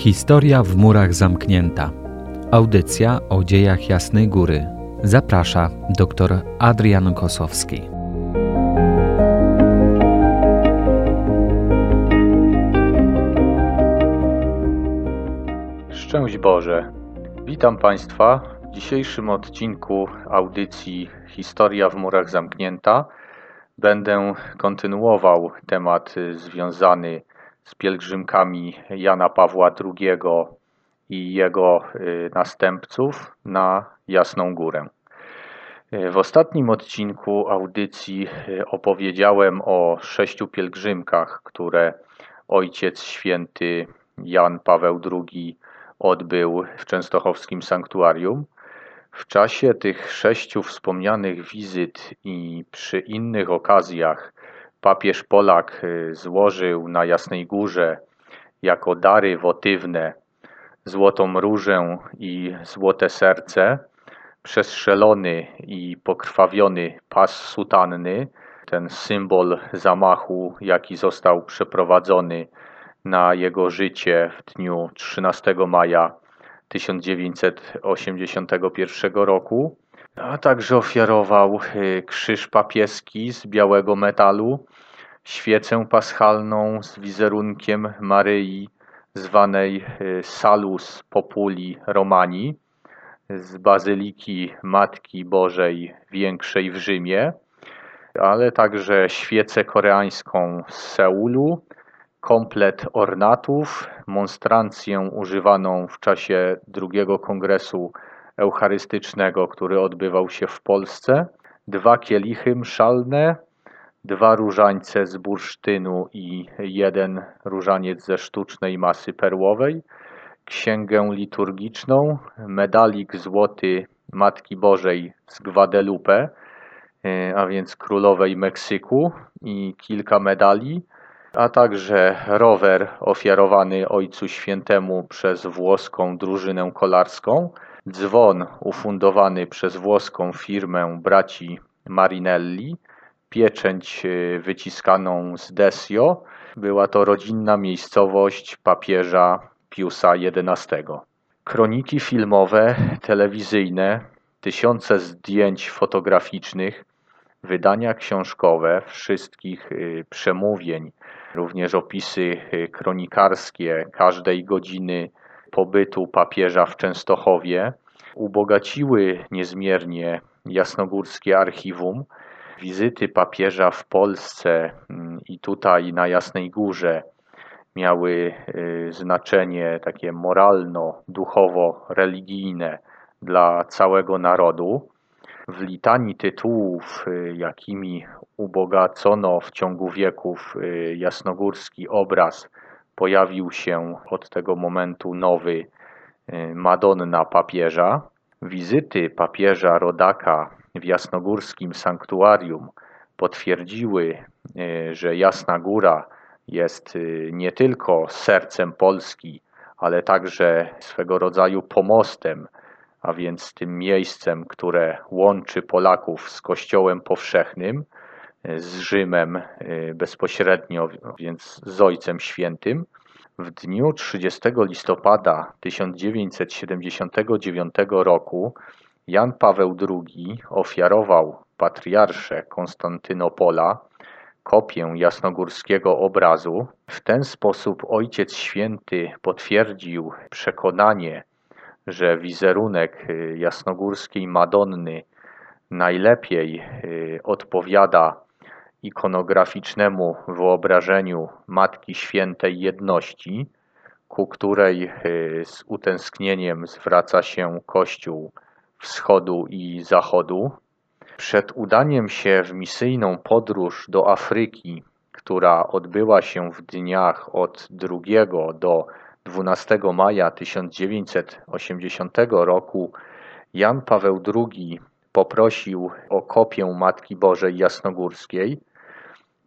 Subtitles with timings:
[0.00, 1.90] Historia w murach zamknięta.
[2.50, 4.66] Audycja o dziejach Jasnej Góry.
[5.02, 7.82] Zaprasza dr Adrian Kosowski.
[15.90, 16.92] Szczęść Boże.
[17.44, 23.04] Witam Państwa w dzisiejszym odcinku audycji Historia w murach zamknięta.
[23.78, 27.39] Będę kontynuował temat związany z
[27.78, 30.20] pielgrzymkami Jana Pawła II
[31.10, 34.86] i jego y, następców na Jasną Górę.
[35.92, 41.94] W ostatnim odcinku audycji y, opowiedziałem o sześciu pielgrzymkach, które
[42.48, 43.86] Ojciec Święty
[44.24, 45.58] Jan Paweł II
[45.98, 48.44] odbył w częstochowskim sanktuarium.
[49.12, 54.32] W czasie tych sześciu wspomnianych wizyt i przy innych okazjach
[54.80, 57.98] papież Polak y, złożył na Jasnej Górze
[58.62, 60.12] jako dary wotywne
[60.84, 63.78] złotą różę i złote serce,
[64.42, 68.28] przestrzelony i pokrwawiony pas sutanny,
[68.66, 72.46] ten symbol zamachu, jaki został przeprowadzony
[73.04, 76.12] na jego życie w dniu 13 maja
[76.68, 79.76] 1981 roku,
[80.22, 84.66] a także ofiarował y, krzyż papieski z białego metalu,
[85.24, 88.68] świecę paschalną z wizerunkiem Maryi,
[89.14, 92.54] zwanej y, Salus Populi Romani,
[93.30, 97.32] z Bazyliki Matki Bożej Większej w Rzymie,
[98.20, 101.64] ale także świecę koreańską z Seulu,
[102.20, 107.92] komplet ornatów, monstrancję używaną w czasie drugiego kongresu
[108.40, 111.26] eucharystycznego, który odbywał się w Polsce,
[111.68, 113.36] dwa kielichy mszalne,
[114.04, 119.82] dwa różańce z bursztynu i jeden różaniec ze sztucznej masy perłowej,
[120.44, 126.28] księgę liturgiczną, medalik złoty Matki Bożej z Guadalupe,
[127.04, 129.12] e, a więc królowej Meksyku
[129.42, 130.82] i kilka medali,
[131.34, 137.50] a także rower ofiarowany Ojcu Świętemu przez włoską drużynę kolarską,
[137.88, 141.58] dzwon ufundowany przez włoską firmę braci
[141.88, 142.76] Marinelli,
[143.30, 146.22] pieczęć e, wyciskaną z Desio.
[146.56, 149.38] Była to rodzinna miejscowość papieża
[149.68, 150.74] Piusa XI.
[151.44, 154.00] Kroniki filmowe, telewizyjne,
[154.40, 156.84] tysiące zdjęć fotograficznych,
[157.42, 159.76] wydania książkowe wszystkich e,
[160.10, 160.92] przemówień,
[161.34, 165.10] również opisy e, kronikarskie każdej godziny
[165.50, 167.72] pobytu papieża w Częstochowie
[168.14, 172.04] ubogaciły niezmiernie jasnogórskie archiwum.
[172.60, 177.02] Wizyty papieża w Polsce mm, i tutaj na Jasnej Górze
[177.76, 182.78] miały y, znaczenie takie moralno-duchowo-religijne
[183.22, 184.88] dla całego narodu.
[185.48, 188.06] W litanii tytułów, y, jakimi
[188.36, 192.48] ubogacono w ciągu wieków y, jasnogórski obraz
[192.94, 195.66] pojawił się od tego momentu nowy
[196.32, 198.02] y, Madonna papieża.
[198.42, 202.68] Wizyty papieża Rodaka w jasnogórskim sanktuarium
[203.16, 204.24] potwierdziły,
[204.56, 206.06] y, że Jasna Góra
[206.48, 209.42] jest y, nie tylko sercem Polski,
[209.78, 212.48] ale także swego rodzaju pomostem,
[213.02, 217.84] a więc tym miejscem, które łączy Polaków z Kościołem Powszechnym,
[218.44, 219.42] z Rzymem y,
[219.94, 222.86] bezpośrednio, więc z Ojcem Świętym.
[223.38, 228.54] W dniu 30 listopada 1979 roku
[229.06, 233.78] Jan Paweł II ofiarował patriarsze Konstantynopola
[234.42, 236.66] kopię jasnogórskiego obrazu.
[236.86, 241.24] W ten sposób Ojciec Święty potwierdził przekonanie,
[241.86, 245.02] że wizerunek y, jasnogórskiej Madonny
[245.70, 248.29] najlepiej y, odpowiada
[248.82, 253.46] ikonograficznemu wyobrażeniu Matki Świętej Jedności,
[254.08, 254.90] ku której y,
[255.44, 258.32] z utęsknieniem zwraca się Kościół
[258.78, 260.50] Wschodu i Zachodu.
[261.16, 264.82] Przed udaniem się w misyjną podróż do Afryki,
[265.12, 267.98] która odbyła się w dniach od 2
[268.54, 268.86] do
[269.24, 272.92] 12 maja 1980 roku,
[273.54, 274.80] Jan Paweł II
[275.12, 278.60] poprosił o kopię Matki Bożej Jasnogórskiej,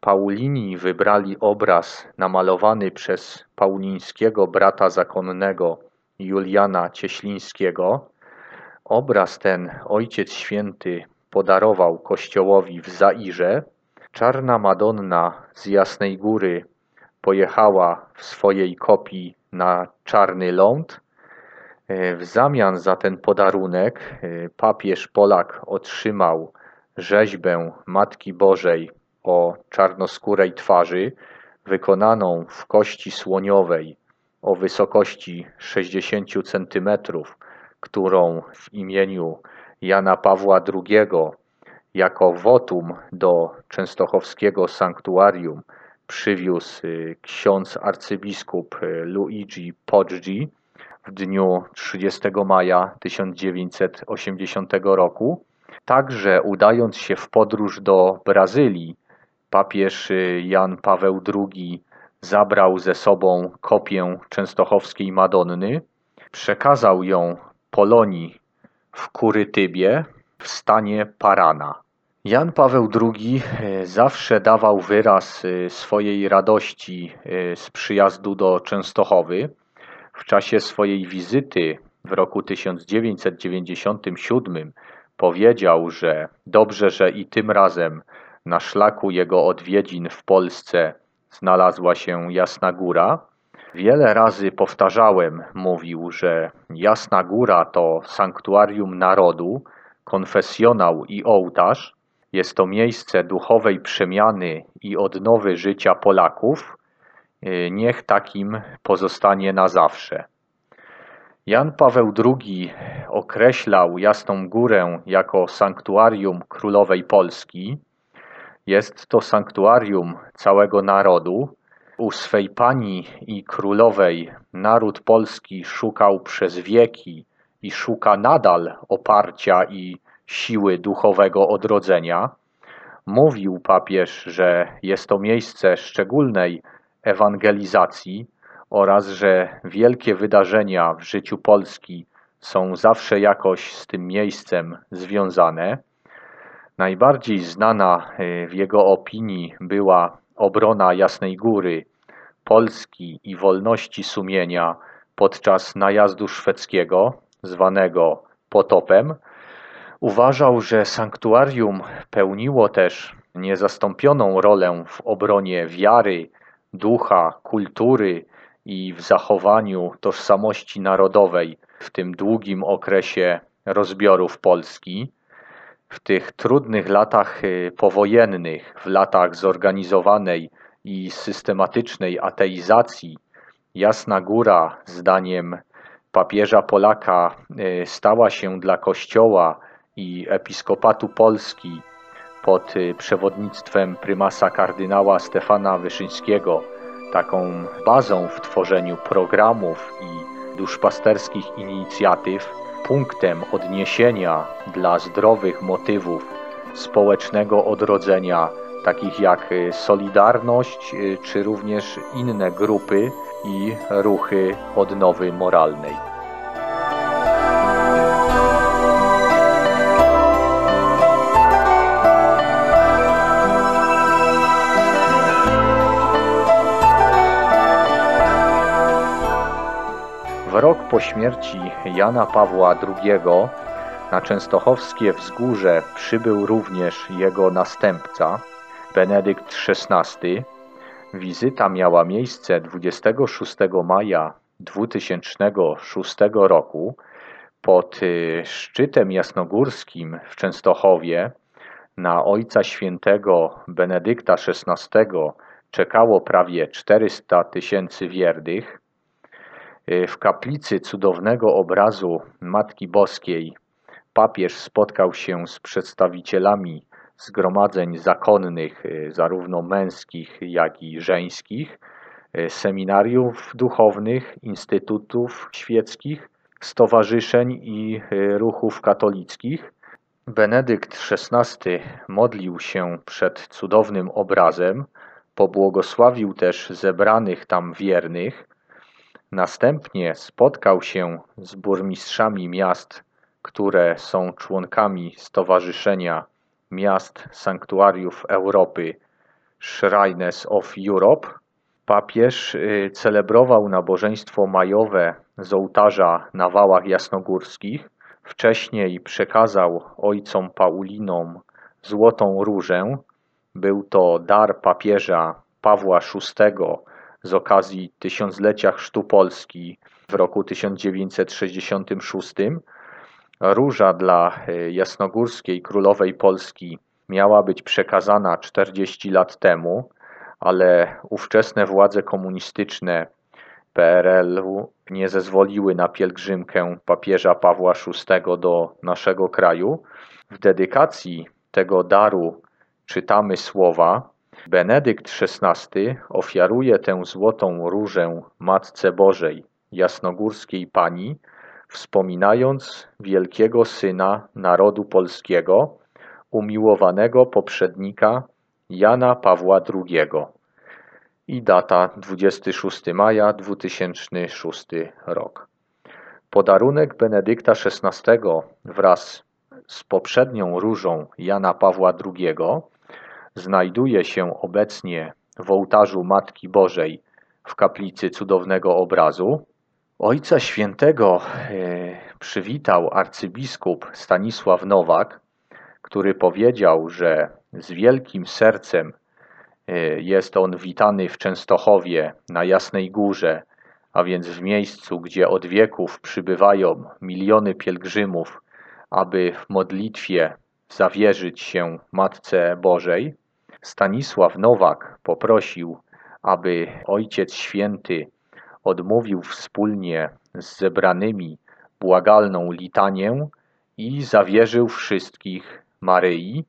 [0.03, 5.79] Paulini wybrali obraz namalowany przez paulińskiego brata zakonnego
[6.19, 8.09] Juliana Cieślińskiego.
[8.85, 13.63] Obraz ten Ojciec Święty podarował kościołowi w Zairze.
[14.11, 16.65] Czarna Madonna z Jasnej Góry
[17.21, 21.01] pojechała w swojej kopii na Czarny Ląd.
[21.89, 24.19] W zamian za ten podarunek
[24.57, 26.53] papież Polak otrzymał
[26.97, 28.91] rzeźbę Matki Bożej
[29.23, 31.11] o czarnoskórej twarzy,
[31.65, 33.97] wykonaną w kości słoniowej
[34.41, 36.89] o wysokości 60 cm,
[37.79, 39.37] którą w imieniu
[39.81, 41.07] Jana Pawła II
[41.93, 45.61] jako wotum do częstochowskiego sanktuarium
[46.07, 50.49] przywiózł y, ksiądz arcybiskup y, Luigi Poggi
[51.07, 55.45] w dniu 30 maja 1980 roku.
[55.85, 58.95] Także udając się w podróż do Brazylii,
[59.53, 61.83] papież y, Jan Paweł II
[62.21, 65.81] zabrał ze sobą kopię częstochowskiej Madonny,
[66.31, 67.37] przekazał ją
[67.71, 68.39] Polonii
[68.91, 70.05] w Kurytybie
[70.39, 71.75] w stanie Parana.
[72.25, 77.13] Jan Paweł II e, zawsze dawał wyraz e, swojej radości
[77.55, 79.49] z przyjazdu do Częstochowy.
[80.13, 84.73] W czasie swojej wizyty w roku 1997
[85.17, 88.01] powiedział, że dobrze, że i tym razem
[88.45, 90.93] na szlaku jego odwiedzin w Polsce
[91.31, 93.19] znalazła się Jasna Góra.
[93.75, 99.63] Wiele razy powtarzałem, mówił, że Jasna Góra to sanktuarium narodu,
[100.03, 101.93] konfesjonał i ołtarz.
[102.33, 106.77] Jest to miejsce duchowej przemiany i odnowy życia Polaków.
[107.71, 110.23] Niech takim pozostanie na zawsze.
[111.45, 112.73] Jan Paweł II
[113.09, 117.77] określał Jasną Górę jako sanktuarium królowej Polski.
[118.67, 121.49] Jest to sanktuarium całego narodu.
[121.97, 127.25] U swej pani i królowej naród polski szukał przez wieki
[127.61, 132.29] i szuka nadal oparcia i siły duchowego odrodzenia.
[133.05, 136.61] Mówił papież, że jest to miejsce szczególnej
[137.03, 138.27] ewangelizacji
[138.69, 142.05] oraz że wielkie wydarzenia w życiu Polski
[142.39, 145.77] są zawsze jakoś z tym miejscem związane.
[146.77, 151.85] Najbardziej znana y, w jego opinii była obrona Jasnej Góry,
[152.43, 154.75] Polski i wolności sumienia
[155.15, 159.15] podczas najazdu szwedzkiego, zwanego potopem.
[159.99, 166.29] Uważał, że sanktuarium pełniło też niezastąpioną rolę w obronie wiary,
[166.73, 168.25] ducha, kultury
[168.65, 175.11] i w zachowaniu tożsamości narodowej w tym długim okresie rozbiorów Polski.
[175.93, 180.49] W tych trudnych latach y, powojennych, w latach zorganizowanej
[180.83, 183.17] i systematycznej ateizacji,
[183.75, 185.57] Jasna Góra, zdaniem
[186.11, 187.35] papieża Polaka,
[187.81, 189.59] y, stała się dla Kościoła
[189.95, 191.81] i Episkopatu Polski
[192.43, 196.63] pod y, przewodnictwem prymasa kardynała Stefana Wyszyńskiego
[197.13, 206.25] taką bazą w tworzeniu programów i duszpasterskich inicjatyw, punktem odniesienia dla zdrowych motywów
[206.73, 208.49] społecznego odrodzenia,
[208.83, 213.11] takich jak y, Solidarność, y, czy również inne grupy
[213.45, 216.12] i ruchy odnowy moralnej.
[230.93, 233.11] Po śmierci Jana Pawła II
[234.11, 238.39] na częstochowskie wzgórze przybył również jego następca,
[238.95, 240.43] Benedykt XVI.
[241.13, 246.97] Wizyta miała miejsce 26 maja 2006 roku
[247.61, 251.31] pod y, szczytem jasnogórskim w Częstochowie
[251.97, 255.09] na Ojca Świętego Benedykta XVI
[255.71, 258.82] czekało prawie 400 tysięcy wiernych.
[259.91, 263.53] Y, w kaplicy cudownego obrazu Matki Boskiej
[264.13, 266.85] papież spotkał się z przedstawicielami
[267.17, 271.79] zgromadzeń zakonnych, y, zarówno męskich, jak i żeńskich,
[272.37, 276.29] y, seminariów duchownych, instytutów świeckich,
[276.61, 278.01] stowarzyszeń i
[278.37, 279.73] ruchów katolickich.
[280.27, 284.85] Benedykt XVI modlił się przed cudownym obrazem,
[285.35, 288.47] pobłogosławił też zebranych tam wiernych,
[289.33, 293.03] Następnie spotkał się z burmistrzami miast,
[293.41, 296.25] które są członkami Stowarzyszenia
[296.71, 298.95] Miast Sanktuariów Europy
[299.59, 301.27] Shrines of Europe.
[301.85, 307.89] Papież y, celebrował nabożeństwo majowe z ołtarza na wałach jasnogórskich.
[308.23, 311.39] Wcześniej przekazał ojcom Paulinom
[311.81, 312.97] złotą różę.
[313.55, 316.92] Był to dar papieża Pawła VI
[317.23, 319.77] z okazji tysiąclecia Chrztu Polski
[320.09, 322.35] w roku 1966.
[323.39, 329.89] Róża dla e, jasnogórskiej królowej Polski miała być przekazana 40 lat temu,
[330.39, 333.07] ale ówczesne władze komunistyczne
[333.73, 339.83] PRL-u nie zezwoliły na pielgrzymkę papieża Pawła VI do naszego kraju.
[340.31, 342.41] W dedykacji tego daru
[342.85, 344.12] czytamy słowa
[344.47, 351.19] Benedykt XVI ofiaruje tę złotą różę Matce Bożej, jasnogórskiej Pani,
[351.67, 355.77] wspominając wielkiego Syna narodu polskiego,
[356.31, 358.23] umiłowanego poprzednika
[358.69, 360.09] Jana Pawła II.
[361.27, 364.67] I data 26 maja 2006
[365.07, 365.47] rok.
[366.29, 368.19] Podarunek Benedykta XVI
[368.65, 369.23] wraz
[369.67, 372.35] z poprzednią różą Jana Pawła II
[373.35, 377.01] znajduje się obecnie w ołtarzu Matki Bożej
[377.43, 379.45] w kaplicy cudownego obrazu.
[379.99, 385.19] Ojca Świętego e, przywitał arcybiskup Stanisław Nowak,
[385.81, 388.93] który powiedział, że z wielkim sercem
[389.67, 393.43] e, jest on witany w Częstochowie na Jasnej Górze,
[393.93, 398.41] a więc w miejscu, gdzie od wieków przybywają miliony pielgrzymów,
[398.89, 400.33] aby w modlitwie
[400.69, 403.15] zawierzyć się Matce Bożej.
[403.63, 405.77] Stanisław Nowak poprosił,
[406.23, 408.07] aby Ojciec Święty
[408.63, 411.37] odmówił wspólnie z zebranymi
[411.79, 413.27] błagalną litanię
[413.77, 416.45] i zawierzył wszystkich Maryi.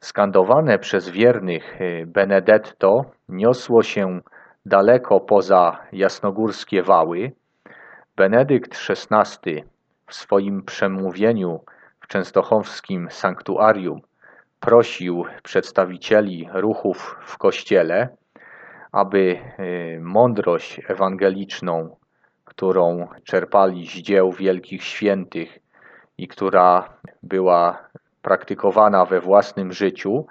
[0.00, 4.20] Skandowane przez wiernych y, Benedetto niosło się
[4.66, 7.32] daleko poza jasnogórskie wały.
[8.16, 9.64] Benedykt XVI
[10.06, 11.60] w swoim przemówieniu
[12.00, 14.00] w częstochowskim sanktuarium
[14.64, 18.08] prosił przedstawicieli ruchów w kościele,
[18.92, 21.96] aby y, mądrość ewangeliczną,
[22.44, 25.58] którą czerpali z dzieł wielkich świętych
[26.18, 26.88] i która
[27.22, 27.88] była
[28.22, 30.26] praktykowana we własnym życiu,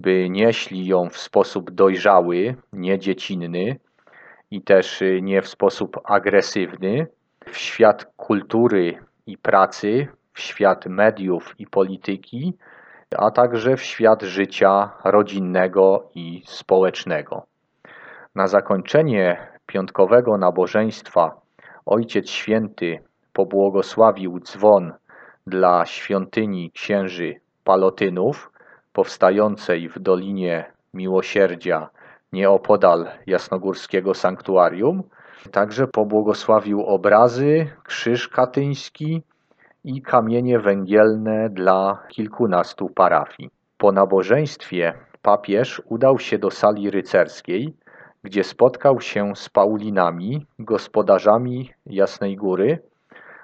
[0.00, 3.76] by nieśli ją w sposób dojrzały, nie dziecinny
[4.50, 7.06] i też y, nie w sposób agresywny,
[7.46, 12.54] w świat kultury i pracy, w świat mediów i polityki,
[13.16, 17.46] a także w świat życia rodzinnego i społecznego.
[18.34, 19.36] Na zakończenie
[19.66, 21.40] piątkowego nabożeństwa
[21.86, 22.98] Ojciec Święty
[23.32, 24.92] pobłogosławił dzwon
[25.46, 27.34] dla świątyni księży
[27.64, 28.52] Palotynów
[28.92, 31.88] powstającej w Dolinie Miłosierdzia
[32.32, 35.02] nieopodal jasnogórskiego sanktuarium.
[35.52, 39.22] Także pobłogosławił obrazy, krzyż katyński
[39.86, 43.50] i kamienie węgielne dla kilkunastu parafii.
[43.78, 47.74] Po nabożeństwie papież udał się do sali rycerskiej,
[48.22, 52.78] gdzie spotkał się z Paulinami, gospodarzami Jasnej Góry,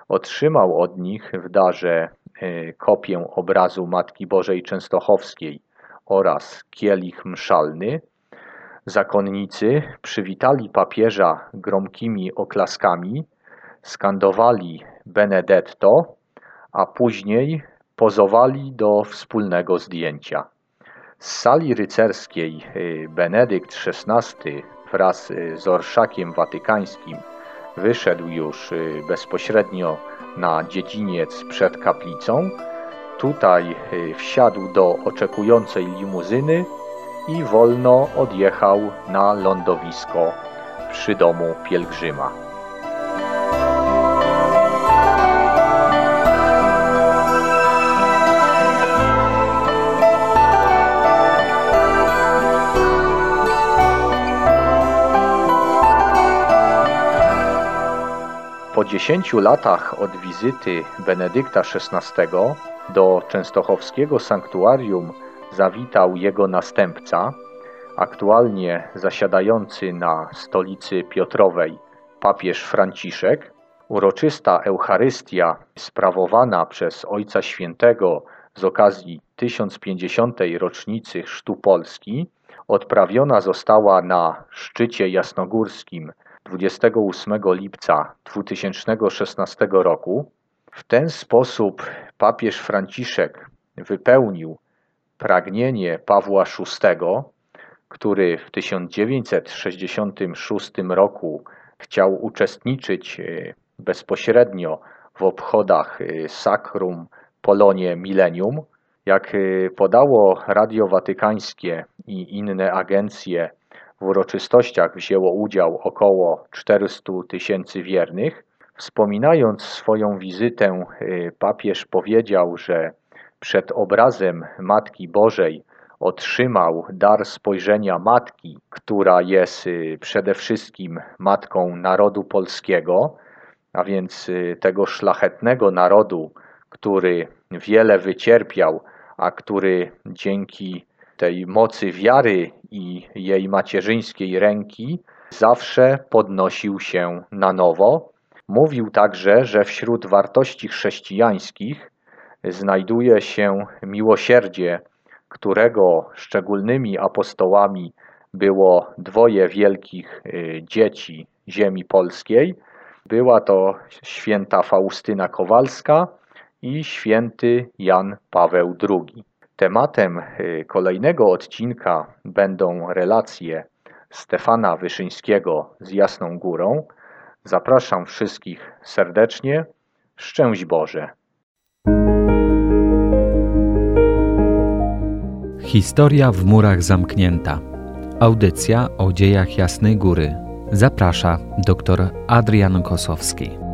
[0.09, 2.09] otrzymał od nich w darze
[2.41, 5.61] e, kopię obrazu Matki Bożej Częstochowskiej
[6.07, 8.01] oraz kielich mszalny.
[8.87, 13.25] Zakonnicy przywitali papieża gromkimi oklaskami,
[13.83, 16.22] skandowali Benedetto,
[16.73, 17.63] a później
[17.97, 20.45] pozowali do wspólnego zdjęcia.
[21.19, 24.63] Z sali rycerskiej y, Benedykt XVI
[24.93, 27.17] wraz y, z orszakiem watykańskim
[27.77, 29.97] wyszedł już y, bezpośrednio
[30.37, 32.51] na dziedziniec przed kaplicą.
[33.19, 33.75] Tutaj
[34.17, 36.65] wsiadł do oczekującej limuzyny
[37.29, 40.33] i wolno odjechał na lądowisko
[40.93, 42.42] przy domu pielgrzyma.
[58.83, 62.23] Po dziesięciu latach od wizyty Benedykta XVI
[62.89, 65.13] do częstochowskiego sanktuarium
[65.53, 67.33] zawitał jego następca,
[67.97, 71.79] aktualnie zasiadający na stolicy Piotrowej
[72.21, 73.53] papież Franciszek.
[73.89, 78.25] Uroczysta Eucharystia sprawowana przez Ojca Świętego
[78.55, 80.39] z okazji 1050.
[80.59, 82.31] rocznicy Chrztu Polski
[82.69, 86.13] odprawiona została na szczycie jasnogórskim
[86.45, 90.31] 28 lipca 2016 roku.
[90.73, 94.59] W ten sposób papież Franciszek wypełnił
[95.19, 96.97] pragnienie Pawła VI,
[97.89, 101.45] który w 1966 roku
[101.79, 104.81] chciał uczestniczyć e, bezpośrednio
[105.15, 107.07] w obchodach e, Sacrum
[107.43, 108.61] Polonie Millennium.
[109.07, 109.39] Jak e,
[109.71, 113.51] podało Radio Watykańskie i inne agencje
[114.03, 118.45] W uroczystościach wzięło udział około 400 tysięcy wiernych.
[118.75, 122.93] Wspominając swoją wizytę, y, papież powiedział, że
[123.41, 125.65] przed obrazem Matki Bożej
[126.01, 133.17] otrzymał dar spojrzenia matki, która jest y, przede wszystkim matką narodu polskiego,
[133.73, 136.33] a więc y, tego szlachetnego narodu,
[136.69, 138.81] który wiele wycierpiał,
[139.17, 144.99] a który dzięki tej mocy wiary i jej macierzyńskiej ręki
[145.31, 148.13] zawsze podnosił się na nowo.
[148.49, 151.91] Mówił także, że wśród wartości chrześcijańskich
[152.45, 154.81] znajduje się miłosierdzie,
[155.29, 157.93] którego szczególnymi apostołami
[158.35, 162.55] było dwoje wielkich y, dzieci ziemi polskiej.
[163.07, 166.09] Była to święta Faustyna Kowalska
[166.63, 169.25] i święty Jan Paweł II.
[169.63, 173.65] Tematem y, kolejnego odcinka będą relacje
[174.11, 176.87] Stefana Wyszyńskiego z Jasną Górą.
[177.45, 179.65] Zapraszam wszystkich serdecznie.
[180.17, 181.11] Szczęść Boże.
[185.61, 187.61] Historia w murach zamknięta.
[188.21, 190.35] Audycja o dziejach Jasnej Góry.
[190.73, 193.72] Zaprasza dr Adrian Kosowski.